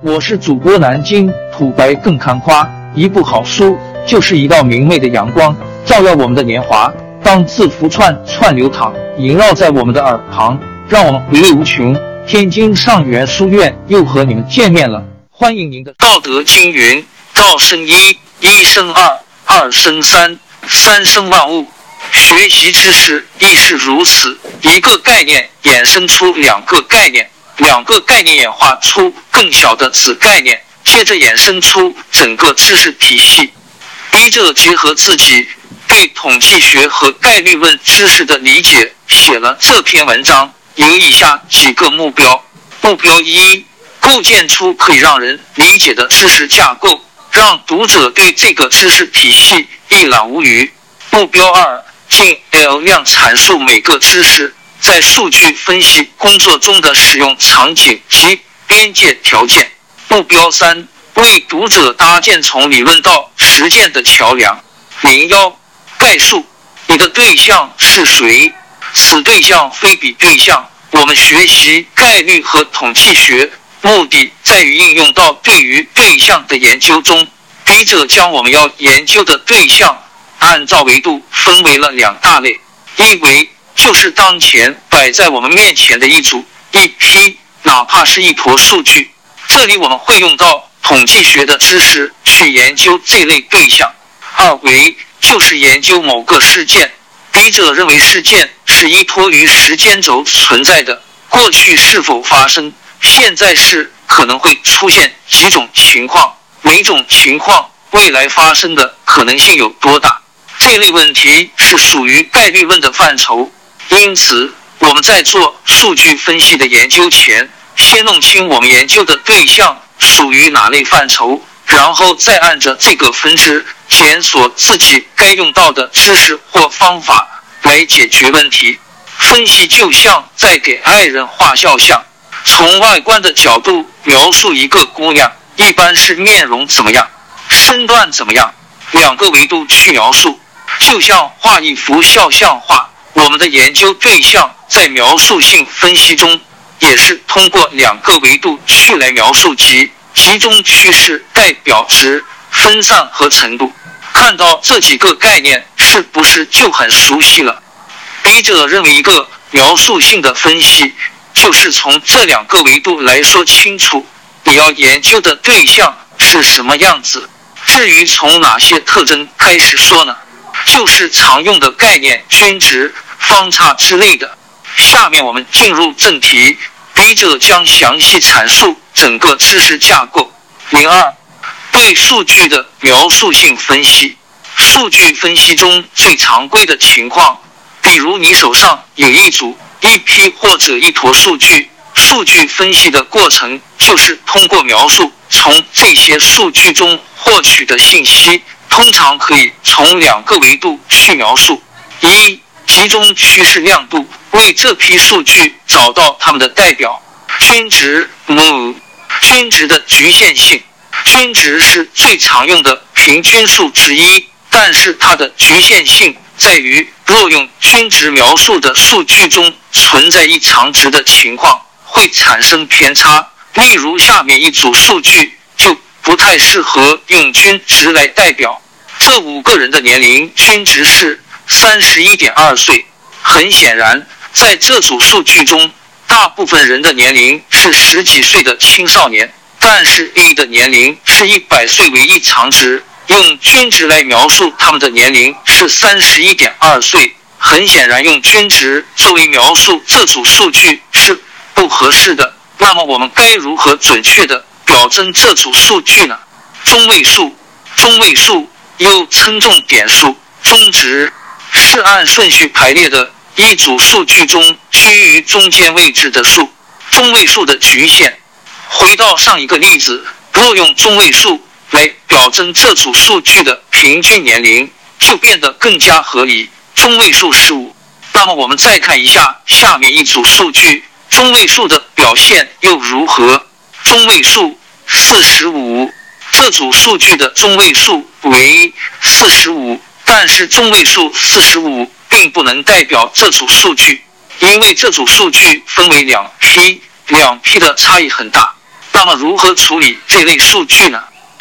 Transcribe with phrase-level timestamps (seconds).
[0.00, 2.64] 我是主播南京土白更看花，
[2.94, 6.92] 一部好书就是一道明媚的阳光，照耀我们的年华。
[7.20, 10.56] 当字符串串流淌，萦绕在我们的耳旁，
[10.88, 11.96] 让我们回味无穷。
[12.28, 15.92] 天津上元书院又和你们见面了，欢迎您的。
[15.98, 17.04] 道德经云：
[17.34, 20.38] 道生一，一生二，二生三，
[20.68, 21.66] 三生万物。
[22.12, 27.28] 学习知识亦是如此，一个概念衍生出两个概念。
[27.58, 33.52] 两个概念演化出更小的子概念，接着衍生出整个知识体系。
[34.10, 35.46] 笔者结合自己
[35.86, 42.42] 对统计学和概率论知识的理解，写了这篇文章，有以下几个目标：
[42.80, 43.64] 目标一，
[44.00, 47.00] 构建出可以让人理解的知识架构，
[47.32, 50.70] 让读者对这个知识体系一览无余；
[51.10, 54.54] 目标二，尽 L 量阐述每个知识。
[54.80, 59.70] 在数据分析工作中的使用场景及边界条件。
[60.08, 64.58] 目标三：为读者搭建从理论到实践的桥梁。
[65.02, 65.58] 零幺
[65.98, 66.46] 概述：
[66.86, 68.52] 你的对象是谁？
[68.94, 70.68] 此对象非彼对象。
[70.90, 73.50] 我们学习概率和统计学，
[73.82, 77.26] 目的在于应用到对于对象的研究中。
[77.64, 80.02] 笔者将我们要研究的对象，
[80.38, 82.58] 按照维度分为了两大类：
[82.96, 89.10] 一为就是当前摆在我们面前的一组一批，哪怕是一坨数据。
[89.46, 93.90] 这里我们会用到统计学的知识去研究这类对象。
[94.36, 96.92] 二维就是研究某个事件，
[97.30, 110.20] 笔者认为事件是依托于时间轴存在的，过去是否发生，现在是可能会出现几种情况，每种情况未来发生的可能性有多大？
[110.58, 113.50] 这类问题是属于概率论的范畴。
[113.88, 127.26] 因此，我们在做数据分析的研究前，先弄清我们研究的对象属于哪类范畴，然后再按着这个分支检索自己该用到的知识或方法
[127.62, 128.78] 来解决问题。
[129.16, 132.04] 分析就像在给爱人画肖像，
[132.44, 137.08] 从外观的角度描述一个姑娘，一般是面容怎么样，
[137.48, 138.52] 身段怎么样，
[138.92, 140.38] 两个维度去描述，
[140.80, 142.88] 就像画一幅肖像画。
[143.18, 146.40] 我们的研究对象在描述性分析中，
[146.78, 153.72] 也是通过两个维度去来描述其集中趋势、代表值、分散和程度。
[154.12, 157.60] 看到这几个概念，是不是就很熟悉了？
[158.22, 160.94] 笔者认为，一个描述性的分析，
[161.34, 164.06] 就是从这两个维度来说清楚
[164.44, 167.28] 你要研究的对象是什么样子。
[167.66, 170.16] 至于从哪些特征开始说呢？
[170.66, 172.94] 就是常用的概念均值。
[173.18, 174.36] 方差之类的。
[174.76, 176.56] 下面我们进入正题，
[176.94, 180.32] 笔者将详细阐述整个知识架构。
[180.70, 181.14] 零二，
[181.72, 184.16] 对数据的描述性分析。
[184.56, 187.40] 数据分析中最常规的情况，
[187.80, 201.62] 比如你手上有一组、一批或者一坨数据，数据分析的过程就是通过描述从这些数据中获取的信息，通常可以从两个维度去描述：
[202.00, 202.40] 一。
[202.68, 207.02] 集中趋势亮度，为这批数据找到它们的代表
[207.40, 208.08] 均值。
[208.26, 208.74] m
[209.22, 210.62] 均值的局限性，
[211.06, 223.26] 均值是最常用的平均数之一，但是它的局限性在于，若用均值描述的数据中存在异常值的情况，会产生偏差。
[223.54, 228.60] 例如，下面一组数据就不太适合用均值来代表。
[229.00, 231.20] 这五个人的年龄均值是。
[231.48, 232.84] 三十一点二岁，
[233.22, 235.70] 很显然，在这组数据中，
[236.06, 239.32] 大部分人的年龄是十几岁的青少年。
[239.58, 247.14] 但是 A 的年龄是一百岁为一常值，用均值来描述他们的年龄是三十一点二岁。
[247.38, 251.18] 很显然，用均值作为描述这组数据是
[251.54, 252.34] 不合适的。
[252.58, 256.18] 那么，我们该如何准确的表征这组数据呢？
[256.64, 257.36] 中位数，
[257.76, 261.12] 中位数又称重点数、中值。
[261.52, 266.52] 是按顺序排列的一组数据中居于中间位置的数。
[266.90, 268.18] 中位数的局限。
[268.70, 276.50] 回到上一个例子，若用中位数来表征这组数据的平均年龄，就变得更加合理。
[276.74, 277.74] 中位数十五。
[278.12, 283.46] 那么我们再看一下下面一组数据，中位数的表现又如何？
[283.84, 285.90] 中位数四十五，
[286.32, 289.80] 这组数据的中位数为四十五。
[290.10, 294.02] 但是中位数四十五并不能代表这组数据，
[294.40, 298.54] 因为这组数据分为两批，两批的差异很大。
[298.92, 300.98] 那么如何处理这类数据呢？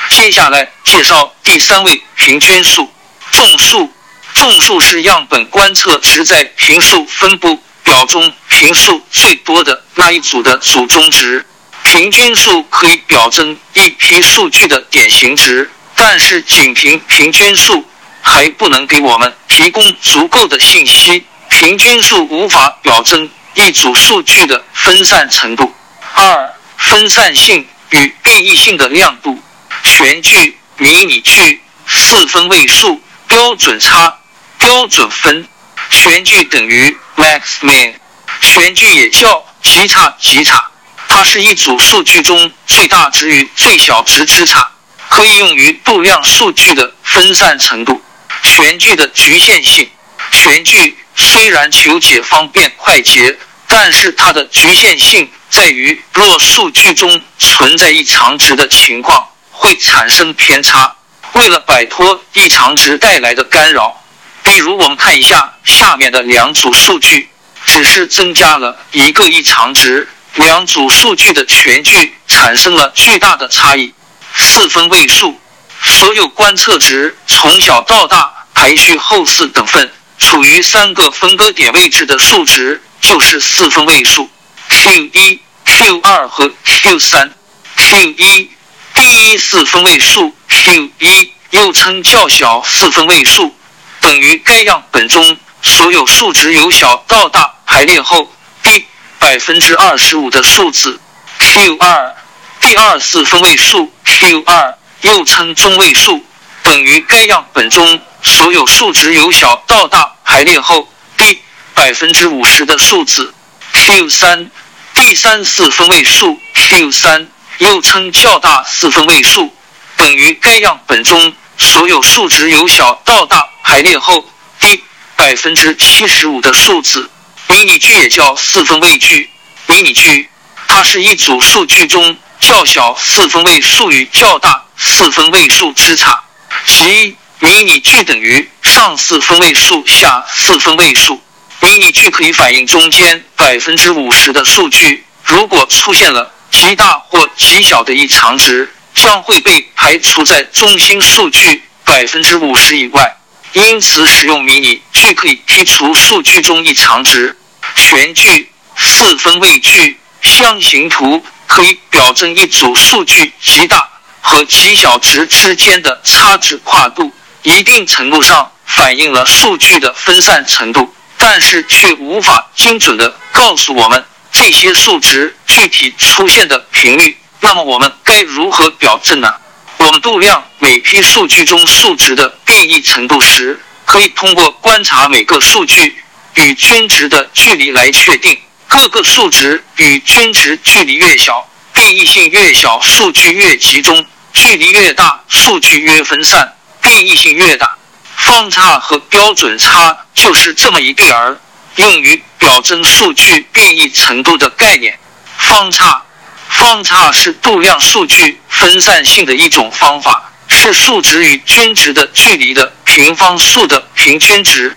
[0.10, 2.92] 接下来介绍第三位平均数。
[3.32, 3.90] 众数，
[4.34, 11.46] 众数是样本观测值在平数分布表中平数最多的那一组的组中值。
[11.84, 17.86] 平均数可以表征一批数据的典型值，但是仅凭平均数
[18.28, 21.24] 还不能给我们提供足够的信息。
[21.50, 25.74] 平均数无法表征一组数据的分散程度。
[26.14, 29.42] 二、分散性与变异性的亮度。
[29.82, 33.02] 全距、迷你距、四分位数。
[33.30, 34.20] 标准差、
[34.58, 35.46] 标准分，
[35.90, 37.94] 全距等于 max/min。
[38.40, 40.64] 全距也叫极差极差，
[41.10, 44.66] 它是一组数据中最大值与最小值之差，
[45.10, 48.02] 可以用于度量数据的分散程度。
[48.48, 49.90] 全距的局限性，
[50.32, 60.96] 全距虽然求解方便快捷，但是它的局限性在于，若数据中存在异常值的情况，会产生偏差。
[61.34, 64.02] 为了摆脱异常值带来的干扰，
[64.44, 67.30] 比如我们看一下下面的两组数据，
[67.66, 73.94] 只是增加了一个异常值，两组数据的全距产生了巨大的差异。
[74.34, 75.40] 四分位数，
[75.84, 84.28] 所有观测值从小到大排序后四等份，处于三个分割点位置的数值就是四分位数。
[84.68, 87.32] Q 一、Q 二和 Q 三。
[87.76, 88.50] Q 一。
[88.96, 93.56] 第一四分位数 Q 一，又称较小四分位数，
[94.02, 98.34] 等于该样本中所有数值由小到大排列后
[98.64, 98.88] 第
[99.20, 101.00] 百分之二十五的数字。
[101.38, 102.16] Q 二，
[102.60, 106.26] 第二四分位数 Q 二，又称中位数，
[106.64, 110.88] 等于该样本中所有数值由小到大排列后
[111.18, 111.42] 第
[111.74, 113.34] 百分之五十的数字。
[113.74, 114.52] Q 三，
[114.94, 117.28] 第三四分位数 Q 三。
[117.60, 119.52] 又称较大四分位数，
[119.96, 124.24] 等于该样本中所有数值由小到大排列后
[124.60, 124.84] 第
[125.16, 127.10] 百分之七十五的数字。
[127.48, 129.32] 迷你句也叫四分位句。
[129.66, 130.30] 迷你句，
[130.68, 136.22] 它是一组数据中较小四分位数与较大四分位数之差，
[136.64, 141.22] 即迷你句等于上四分位数下四分位数。
[141.60, 146.34] 迷你句可以反映中间百分之五十的数据，如果出现了。
[146.50, 153.16] 极大或极小的异常值将会被排除在中心数据百分之五十以外，
[153.54, 157.38] 因此使用迷你句可以剔除数据中异常值。
[157.76, 163.88] 全距、四分位距、箱形图可以表征一组数据极大
[164.22, 167.12] 和极小值之间的差值跨度，
[167.48, 174.04] 一定程度上反映了数据的分散程度，但是却无法精准的告诉我们。
[174.34, 179.34] 这些数值具体出现的频率，那么我们该如何表证呢？
[179.78, 186.04] 我们度量每批数据中数值的变异程度时，可以通过观察每个数据
[186.36, 188.38] 与均值的距离来确定。
[188.68, 193.96] 各个数值与均值距离越小，变异性越小，数据越集中；
[194.34, 196.54] 距离越大，数据越分散，
[196.88, 197.76] 变异性越大。
[198.16, 201.38] 方差和标准差就是这么一对儿。
[201.76, 204.98] 用于表征数据变异程度的概念，
[205.38, 206.02] 方差，
[206.50, 214.76] 方差是度量数据分散性的一种方法，是数值与均值的距离的平方数的平均值。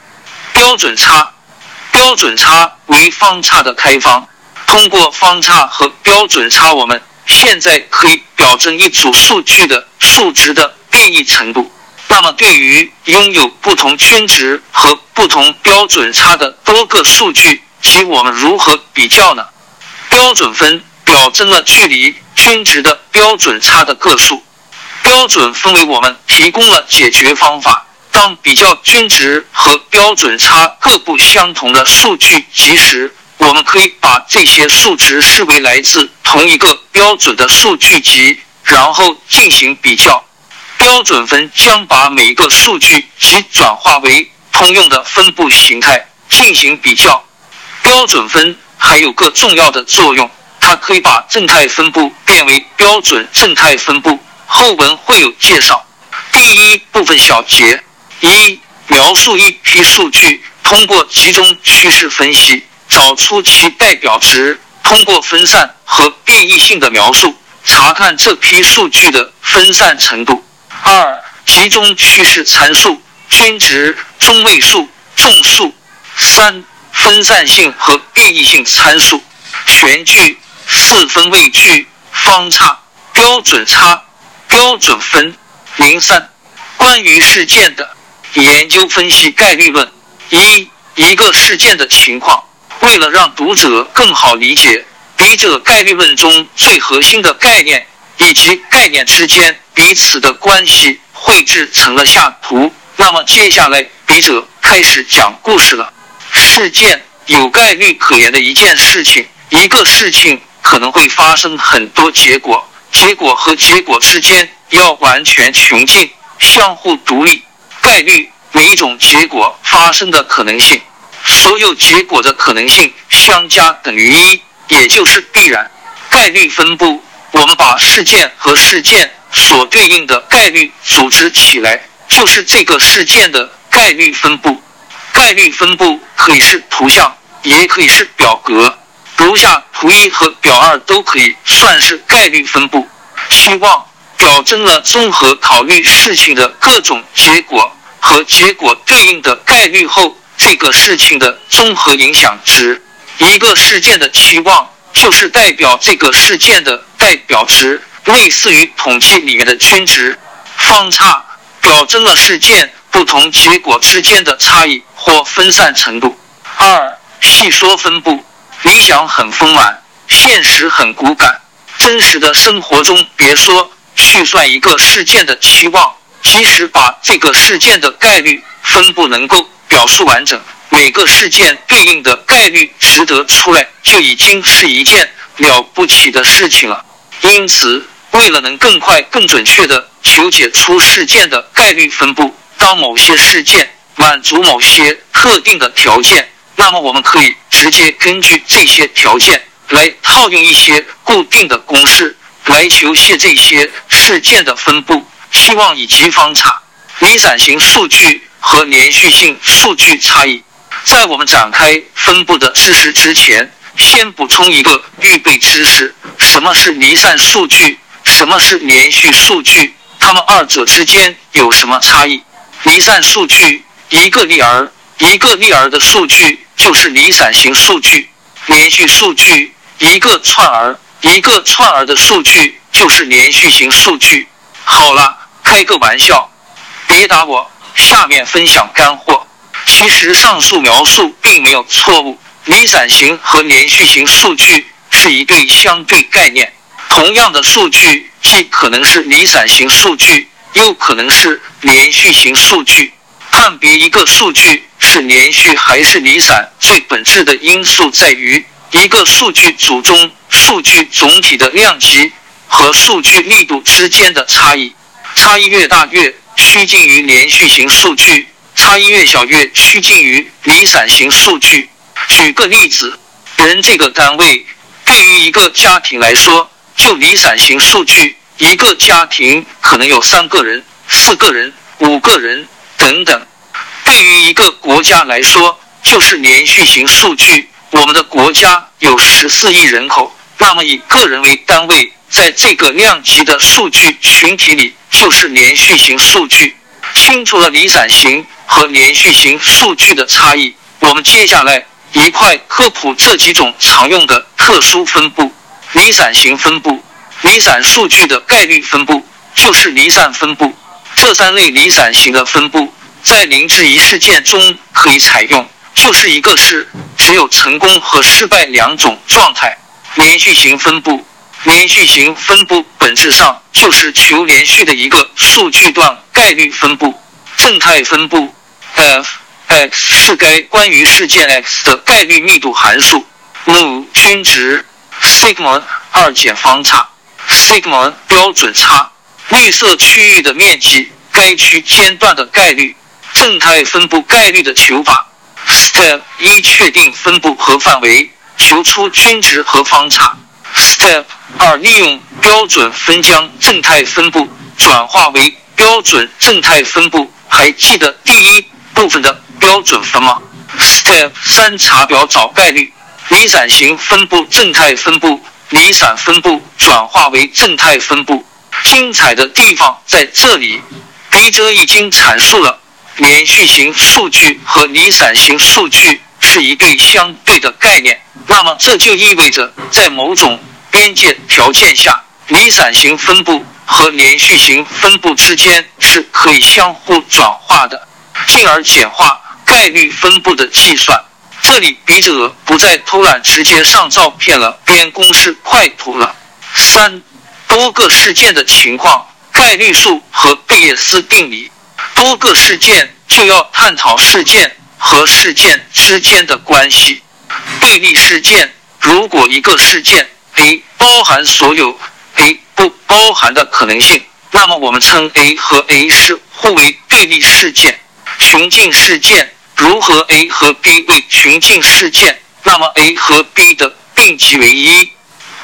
[0.52, 1.32] 标准差，
[1.92, 4.28] 标准差为方差的开方。
[4.66, 11.72] 通过方差和标准差，我们现在可以表征一组数据的数值的变异程度。
[12.12, 19.46] 那么，对于拥有不同均值和不同标准差的多个数据，及我们如何比较呢？
[20.08, 24.42] 标准分表征了距离均值的标准差的个数。
[25.04, 27.86] 标准分为我们提供了解决方法。
[28.10, 40.24] 当比较均值和标准差各不相同的数据集时，我们可以把这些数值视为来自同一个标准的数据集，然后进行比较。
[40.90, 47.24] 标准分将把每一个数据集转化为通用的分布形态进行比较。
[47.80, 50.28] 标准分还有个重要的作用，
[50.58, 54.18] 它可以把正态分布变为标准正态分布。
[54.46, 55.86] 后文会有介绍。
[56.32, 57.80] 第一部分小节
[58.18, 67.32] 一，描述一批数据，通过集中趋势分析，找出其代表值，通过分散和变异性的描述，
[67.64, 70.44] 查看这批数据的分散程度。
[70.82, 75.74] 二、集中趋势参数、均值、中位数、众数。
[76.16, 79.22] 三、分散性和变异性参数。
[79.66, 82.78] 全句、四分位句、方差、
[83.12, 84.02] 标准差、
[84.48, 85.34] 标准分。
[85.76, 86.28] 零三，
[86.76, 87.96] 关于事件的
[88.34, 89.90] 研究分析概率论。
[90.28, 92.44] 一，一个事件的情况，
[92.80, 94.84] 为了让读者更好理解
[95.16, 97.86] 笔者概率论中最核心的概念
[98.20, 102.72] 以及概念之间彼此的关系，绘制成了下图。
[102.96, 105.92] 那么接下来，笔者开始讲故事了。
[106.32, 117.42] 事件有概率可言的一件事情，一个事情可能会发生很多结果，结果和结果之间要完全穷尽，相互独立。
[117.80, 118.30] 概率。
[118.52, 120.82] 每一种结果发生的可能性，
[121.24, 125.70] 所有结果的可能性相加等于一，也就是必然。
[126.10, 127.00] 概率分布，
[127.32, 134.60] 我们把事件和事件所对应的概率组织起来，就是这个事件的概率分布。
[135.12, 138.76] 概率分布可以是图像，也可以是表格。
[139.16, 142.88] 如下图一和表二都可以算是概率分布。
[143.28, 147.70] 期望表征了综合考虑事情的各种结果。
[148.02, 152.82] 和结果对应的概率后，这个事情的综合影响值。
[153.18, 160.18] 一个事件的期望就是代表这个事件的代表值，类似于统计里面的均值。
[160.56, 161.24] 方差
[161.62, 166.18] 表征了事件不同结果之间的差异或分散程度。
[166.56, 168.24] 二、细说分布，
[168.62, 171.40] 理想很丰满，现实很骨感。
[171.78, 175.94] 真实的生活中，别说去算一个事件的期望。
[176.22, 180.38] 即使把这个事件的概率分布能够表述完整，
[180.70, 186.84] 每个事件对应的概率值得出来，就已经是一件了不起的事情了。
[187.22, 205.04] 因此，为了能更快、更准确地求解出事件的概率分布，当某些事件满足某些特定的条件，那么我们可以直接根据这些条件来套用一些固定的公式来求解这些事件的分布。
[205.32, 206.60] 期望以及方差、
[206.98, 210.42] 离散型数据和连续性数据差异。
[210.84, 217.78] 在我们展开分布的知识之前，先补充一个预备知识：什么是离散数据？
[218.04, 219.74] 什么是连续数据？
[219.98, 222.22] 它们二者之间有什么差异？
[222.64, 228.08] 离散数据一个例儿，一个例儿的数据就是离散型数据；
[228.46, 234.28] 连续数据一个串儿，一个串儿的数据就是连续型数据。
[234.64, 235.18] 好了。
[235.42, 236.30] 开个玩笑，
[236.86, 237.50] 别打我。
[237.74, 239.26] 下面分享干货。
[239.80, 242.18] 其实上述描述并没有错误。
[242.44, 246.52] 离散型和连续型数据是一对相对概念。
[246.90, 252.92] 同样的数据既可能是离散型数据，又可能是连续型数据。
[253.30, 262.12] 判别一个数据是连续还是离散，最本质的因素在于一个数据组中数据总体的量级
[262.46, 264.74] 和数据密度之间的差异。
[265.14, 268.26] 差异越大，越趋近于连续型数据；
[268.70, 271.68] 差异越小，越趋近于离散型数据。
[272.08, 272.96] 举个例子，
[273.34, 274.46] 人这个单位
[274.84, 282.46] 对于一个家庭来说，就离散型数据，一个家庭可能有三个人、四个人、五个人
[282.76, 283.18] 等等；
[283.84, 287.48] 对于一个国家来说，就是连续型数据。
[287.70, 291.92] 我们的国家有十四亿人口，那么以个人为单位。
[292.08, 296.56] 在这个量级的数据群体里，就是连续型数据。
[296.94, 305.32] 清楚了离散型和连续型数据的差异，我们接下来一块科普这几种常用的特殊分布。
[305.72, 306.82] 离散型分布，
[307.22, 310.52] 离散数据的概率分布就是离散分布。
[310.96, 319.56] 这三类离散型的分布在零至一事件中可以采用，就是一个是只有成功和失败两种状态。
[319.94, 321.04] 连续型分布。
[321.44, 326.94] 连续型分布本质上就是求连续的一个数据段概率分布。
[327.36, 328.34] 正态分布
[328.74, 333.06] f(x) 是该关于事件 x 的概率密度函数。
[333.46, 334.64] μ 均值
[335.02, 336.86] sigma 二减方差
[337.28, 338.90] sigma 标准差。
[339.30, 342.76] 绿色区域的面积，该区间段的概率。
[343.14, 345.06] 正态分布概率的求法。
[345.48, 350.16] Step 一确定分布和范围，求出均值和方差。
[350.54, 351.04] Step
[351.38, 357.10] 二利用标准分将正态分布转化为标准正态分布。
[357.28, 360.20] 还记得第一部分的标准分吗
[360.58, 362.72] ？Step 三查表找概率。
[363.08, 368.24] 离散型分布正态分布，离散分布转化为正态分布。
[368.62, 370.60] 精彩的地方在这里，
[371.10, 372.60] 笔者已经阐述了
[372.96, 378.00] 连续型数据和离散型数据是一对相对的概念。
[378.26, 380.38] 那么这就意味着，在某种
[380.70, 387.88] 边界条件下，离散型分布和连续型分布之间是可以相互转化的，
[388.28, 391.02] 进而简化概率分布的计算。
[391.42, 396.14] 这里笔者不再偷懒，直接上照片了，编公式快图了。
[396.54, 397.00] 三
[397.48, 401.50] 多个事件的情况，概率数和贝叶斯定理。
[401.94, 407.02] 多个事件就要探讨事件和事件之间的关系。
[407.60, 411.78] 对立事件，如果一个事件 A 包含所有
[412.16, 417.78] A 不包含的可能性，那么我们称 A 和 A 是互为对立事件。
[418.18, 424.90] 雄竞事件，如何 A 和 B 为群竞事件，那么 A 和 B 的并集为一。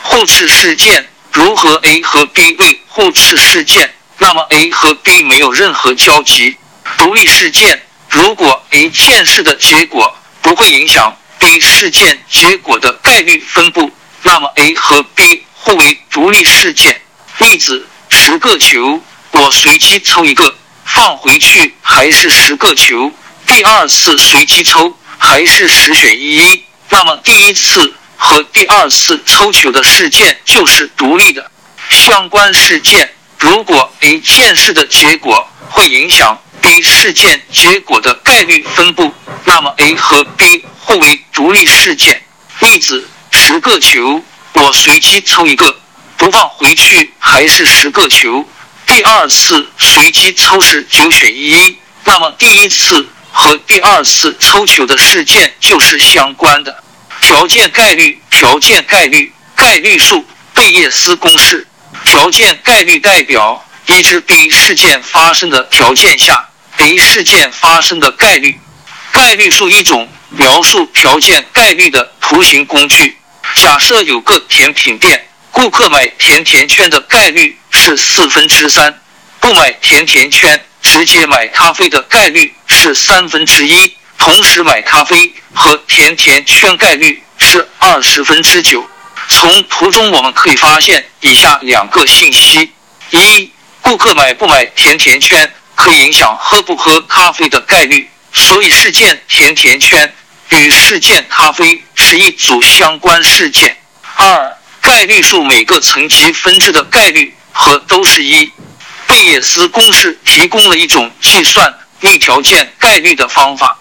[0.02, 6.57] 互斥事件，如何 A 和 B 为互斥事件，那么 A 和 B 没有任何交集。
[6.97, 7.83] 独立事件，
[8.16, 13.92] 如果 A 件事的结果不会影响 B 事件结果的概率分布，
[14.23, 16.99] 那么 A 和 B 互为独立事件。
[17.38, 20.56] 例子：十个球，我随机抽一个，
[20.87, 23.12] 放回去还是十个球。
[23.46, 27.94] 第二次随机抽还是十选一，那么第一次。
[28.18, 31.50] 和第二次抽球的事件就是独立的
[31.90, 33.12] 相关事件。
[33.38, 42.20] 如果 A 件事的结果会影响 B 事件结果的概率分布，那么 A 和 B 互为独立事件。
[42.58, 44.20] 例子：十个球，
[44.54, 45.78] 我随机抽一个，
[46.16, 48.44] 不放回去还是十个球。
[48.85, 56.82] 第二次随机抽是九选一，那么第一次和第二次抽球的事件就是相关的。
[57.20, 61.64] 条件概率，条件概率，概率数，贝叶斯公式。
[62.04, 68.59] 条件概率代表已知 B 事件发生的条件下，A 事件发生的概率。
[69.12, 73.16] 概率是一种描述条件概率的图形工具。
[73.54, 79.00] 假设有个甜品店，顾客买甜甜圈的概率是四分之三，
[79.40, 83.96] 不买甜甜圈直接买咖啡的概率是三分之一。
[84.18, 88.87] 同时买咖啡和甜甜圈概率是二十分之九。
[89.29, 92.70] 从图中我们可以发现以下两个信息：
[93.11, 93.50] 一、
[93.81, 100.12] 顾客买不买甜甜圈可以影响喝不喝咖啡的概率，所以事件甜甜圈
[100.48, 103.76] 与事件咖啡是一组相关事件。
[104.16, 108.50] 二、概率数每个层级分支的概率和都是一。
[109.06, 113.78] 贝叶斯公式提供了一种计算逆条件概率的方法。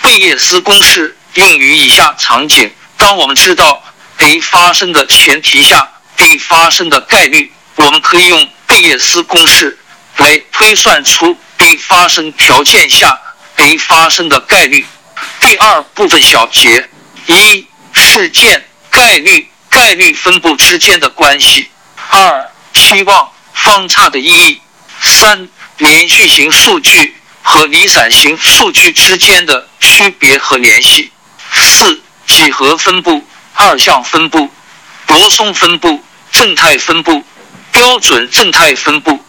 [0.00, 3.82] 贝叶斯公式用于以下场景：当我们知道
[4.16, 9.78] A 发生的前提下，B 发生的概率，我们可以用贝叶斯公式
[10.16, 13.20] 来推算出 B 发生条件下
[13.56, 14.84] A 发生的概率。
[15.40, 16.88] 第二部分小节：
[17.26, 21.64] 一、事件概率概率分布之间的关系；
[22.10, 24.60] 二、期望方差的意义；
[25.00, 25.48] 三、
[25.78, 27.16] 连续型数据。
[27.44, 31.10] 和离散型数据之间的区别和联系。
[31.52, 33.22] 四、几何分布、
[33.54, 34.48] 二项分布、
[35.06, 37.22] 泊松分布、正态分布、
[37.72, 39.20] 标准正态分布。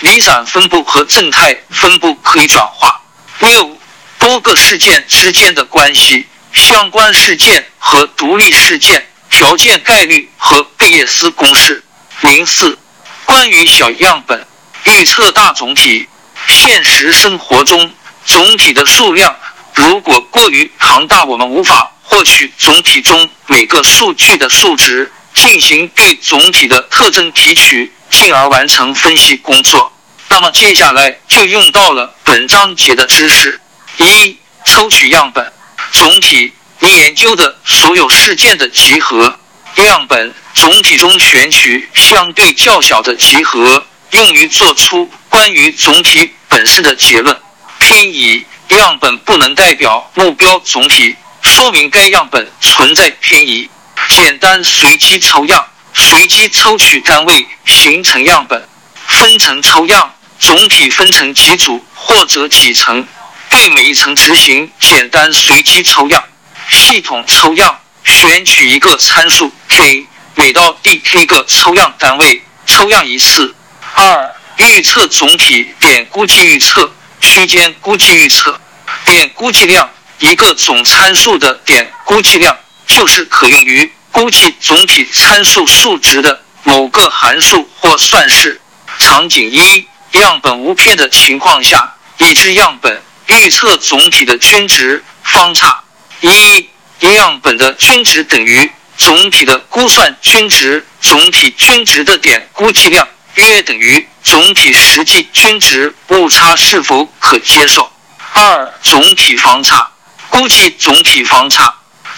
[0.00, 3.00] 离散分布和正态分布可以转化。
[3.40, 3.78] 六、
[4.18, 11.82] 多个事件之间的关系、相关事件和独立事件、条件概率和贝叶斯公式。
[12.20, 12.78] 零四、
[13.24, 14.46] 关于小样本
[14.84, 16.08] 预测大总体。
[16.48, 17.92] 现实生活中，
[18.24, 19.34] 总体的数量
[19.74, 29.92] 如果过于庞大，我们无法获取总体中每个数据的数值，进行对总体的特征提取，进而完成分析工作。
[30.28, 33.60] 那么接下来就用到了本章节的知识：
[33.98, 35.52] 一、抽取样本。
[35.92, 39.38] 总体，你研究的所有事件的集合。
[39.84, 46.32] 样本，总体中选取相对较小的集合，用于做出关于总体。
[46.48, 47.36] 本身的结论
[47.80, 53.68] 偏移样本不能代表目标总体，说明该样本存在偏移。
[54.08, 58.68] 简单随机抽样，随机抽取单位形成样本。
[59.06, 63.06] 分层抽样，总体分成几组或者几层，
[63.48, 66.22] 对每一层执行简单随机抽样。
[66.68, 73.54] 系统抽样，选取一个参数 k，每到第 k 个抽样单位抽样一次。
[73.94, 78.60] 二预测总体点估计预测区间估计预测
[79.04, 79.88] 点估计量
[80.18, 88.60] 一个总参数的点估计量就是可用于估计总体参数数值的某个函数或算式。
[88.98, 95.82] 场景一：样本无偏的情况下，已知样本预测总体的均值方差
[96.20, 96.68] 一，
[97.00, 107.92] 样本的均值等于总体的估算均值，总体均值的点估计量约等于总体实际均值，误差是否可接受？
[108.32, 109.90] 二、总体方差，
[110.30, 111.74] 估计总体方差。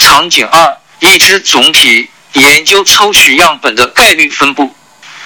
[0.09, 4.75] 场景二：已知总体，研究抽取样本的概率分布。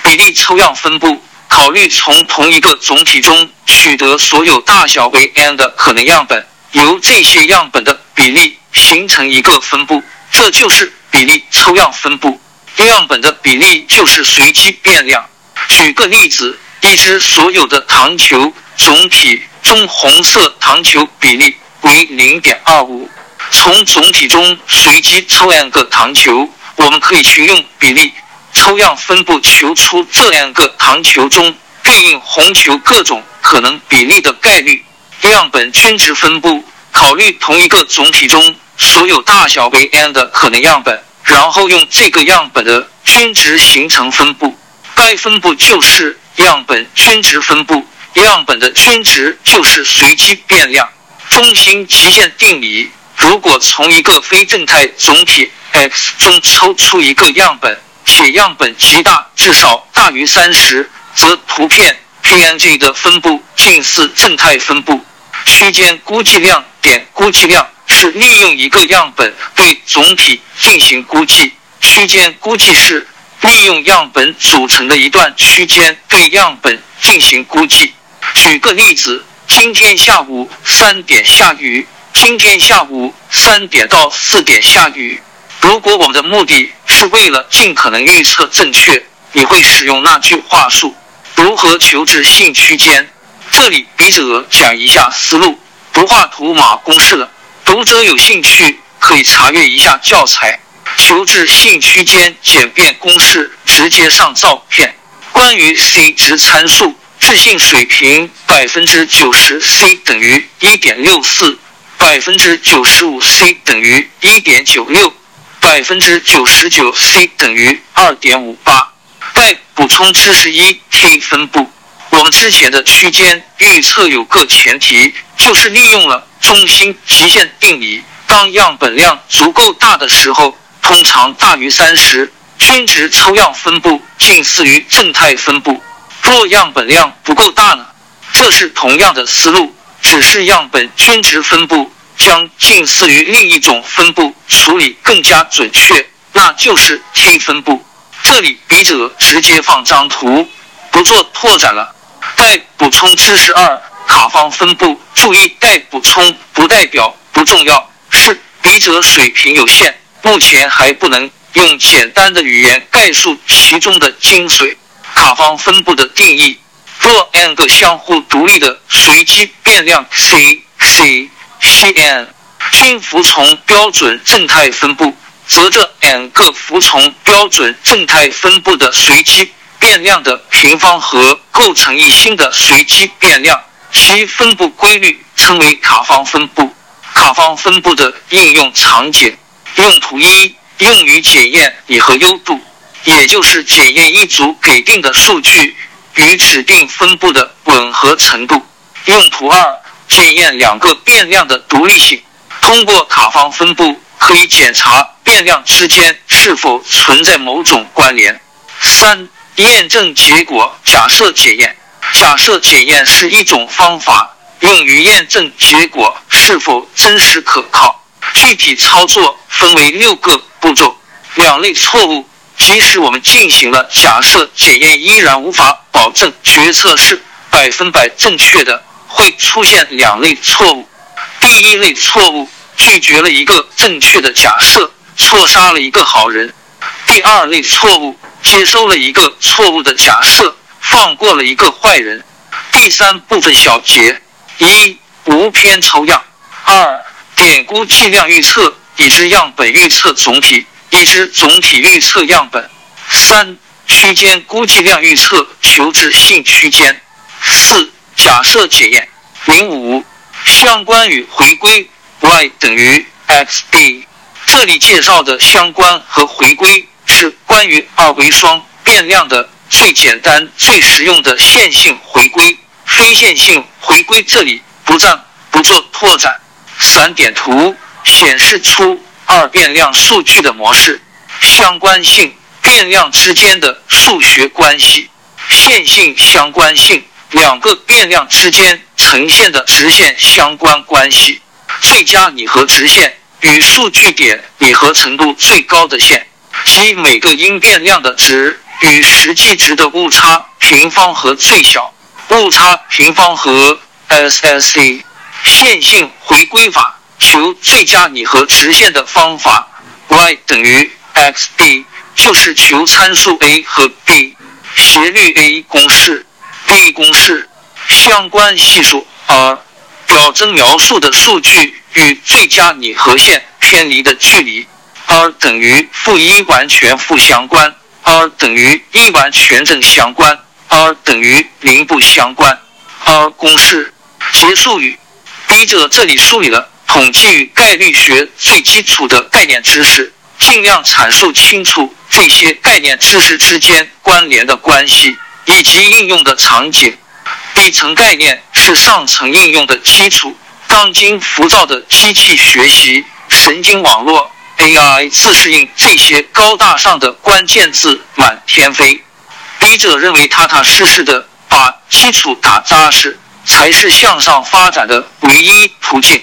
[0.03, 12.41] 比例抽样分布，考虑从同一个总体中取得所有大小为 n 的可能样本，由这些样本的比例形成一个分布，这就是比例抽样分布。
[12.79, 15.25] 样本的比例就是随机变量。
[15.69, 23.09] 举个例子，已知所有的糖球总体中红色糖球比例为零点二五。
[23.53, 28.13] 从总体中随机抽样个糖球，我们可以去用比例
[28.53, 34.83] 抽样分布求出这两个糖球中对应红球各种可能比例的概率。
[35.31, 44.59] 样本均值分布，考虑同一个总体中所有大小为 n 的可能样本，然后用这个样本的均值形成分布。
[44.95, 47.87] 该分布就是样本均值分布。
[48.15, 50.89] 样本的均值就是随机变量。
[51.29, 52.91] 中心极限定理。
[53.23, 65.01] 如果从一个非正态总体 X 中抽出一个样本，且样本极大，至少大于三十，则图片 PNG 的分布近似正态分布。
[65.47, 73.07] 区间估计量点估计量是利用一个样本对总体进行估计，区间估计是
[73.43, 77.95] 利用样本组成的一段区间对样本进行估计。
[78.35, 81.87] 举个例子，今天下午三点下雨。
[82.15, 85.21] 今天下午三点到四点下雨。
[85.61, 90.95] 如果我们的目的是为了尽可能预测正确，你会使用那句话术？
[91.37, 93.09] 如何求治性区间？
[93.51, 95.59] 这里笔者讲一下思路，
[95.93, 97.31] 不画图码公式了。
[97.65, 100.61] 读者有兴趣可以查阅一下教材。
[100.99, 104.95] 求治性区间简便公式，直接上照片。
[105.33, 111.59] 关于 c 值参数，置信水平百分之九十，c 等于一点六四。
[112.03, 115.15] 百分之九十五 c 等于一点九六，
[115.61, 118.93] 百分之九十九 c 等于二点五八。
[119.33, 121.65] 再补充知识一：t 分布。
[122.11, 128.03] 我们之前的区间预测有个前提，就是利用了中心极限定理。
[128.27, 135.81] 当样本量足够大的时候，通常大于三十，均值抽样分布近似于正态分布。
[136.23, 137.87] 若样本量不够大呢？
[138.33, 139.73] 这是同样的思路。
[140.03, 147.83] 只是样本均值分布将近似于另一种分布处理更加准确，那就是 t 分布。
[148.25, 150.47] 这里笔者直接放张图，
[150.91, 151.95] 不做拓展了。
[152.37, 155.01] 待补充知识二：卡方分布。
[155.15, 164.77] 注意，待补充不代表不重要，是笔者水平有限，目前还不能用简单的语言概述其中的精髓。
[165.15, 166.59] 卡方分布的定义。
[167.03, 171.29] 若 n 个相互独立的随机变量 c c
[171.61, 172.35] c n
[172.71, 175.15] 均服从标准正态分布，
[175.49, 183.61] 则这 n 个服从标准正态分布的随机变量的平方和构成一新的随机变量，
[183.93, 186.73] 其分布规律称为卡方分布。
[187.13, 189.37] 卡方分布的应用场景：
[189.77, 192.59] 用途一，用于检验拟合优度，
[193.05, 195.77] 也就是检验一组给定的数据。
[196.15, 198.61] 与指定分布的吻合程度。
[199.07, 202.23] 用途二：检验两个变量的独立性。
[202.61, 208.41] 通过卡方分布，可以检查变量之间是否存在某种关联。
[208.81, 211.77] 三、验证结果假设检验。
[212.15, 218.01] 假设检验是一种方法，用于验证结果是否真实可靠。
[218.35, 220.97] 具体操作分为六个步骤。
[221.35, 222.29] 两类错误。
[222.63, 227.21] 即使我们进行了假设检验，依然无法保证决策是
[227.51, 230.89] 百分百正确的，会出现两类错误。
[231.41, 236.49] 第一类错误，拒绝了一个正确的假设，错杀了一个好人；
[237.05, 242.25] 第二类错误，接收了一个错误的假设，放过了一个坏人。
[242.71, 244.23] 第三部分小结：
[244.59, 246.17] 一、无偏抽样；
[246.65, 250.65] 二、点估计量预测，已知样本预测总体。
[250.93, 252.71] 已知总体预测样本，
[253.09, 257.01] 三区间估计量预测求置性区间，
[257.43, 259.09] 四假设检验，
[259.47, 260.05] 零五
[260.45, 261.89] 相关与回归
[262.21, 264.07] y 等于 x b。
[264.45, 272.57] 这里介绍的相关和回归是关于二维双变量的最简单、最实用的线性回归。
[272.85, 276.39] 非线性回归这里不占不做拓展。
[276.79, 277.75] 散点图
[278.05, 279.03] 显示出。
[279.35, 281.01] 二变量数据的模式，
[281.41, 285.09] 相关性变量之间的数学关系。
[285.49, 291.41] 线性相关性，两个变量之间呈现的直线相关关系。
[291.81, 296.27] 最佳拟合直线与数据点拟合程度最高的线，
[296.67, 301.93] 即每个因变量的值与实际值的误差平方和最小
[302.29, 305.03] 误差平方和 SSE。
[305.45, 309.69] 线性回归法求最佳拟合直线的方法
[310.09, 311.85] ，y 等于 xb
[312.17, 314.37] 就是求参数 a 和 b
[314.75, 316.27] 斜率 a 公式
[316.67, 317.49] ，b 公式
[317.89, 319.57] 相关系数 r。
[320.05, 324.67] 表征描述的数据与最佳拟合线偏离的距离
[325.07, 330.37] ，r 等于负一完全负相关，r 等于一完全正相关
[330.69, 332.61] ，r 等于零不相关。
[333.05, 333.95] r 公式
[334.33, 334.99] 结束语，
[335.47, 346.95] 笔者这里梳理了统计与概率学最基础的概念知识，尽量阐述清楚这些概念知识之间关联的关系以及应用的场景。
[347.55, 350.37] 底层概念是上层应用的基础。
[350.69, 359.03] 钢筋浮躁的机器学习、神经网络、AI 自适应这些高大上的关键字满天飞。
[359.59, 366.23] 笔者认为，踏踏实实的把基础打扎实，才是向上发展的唯一途径。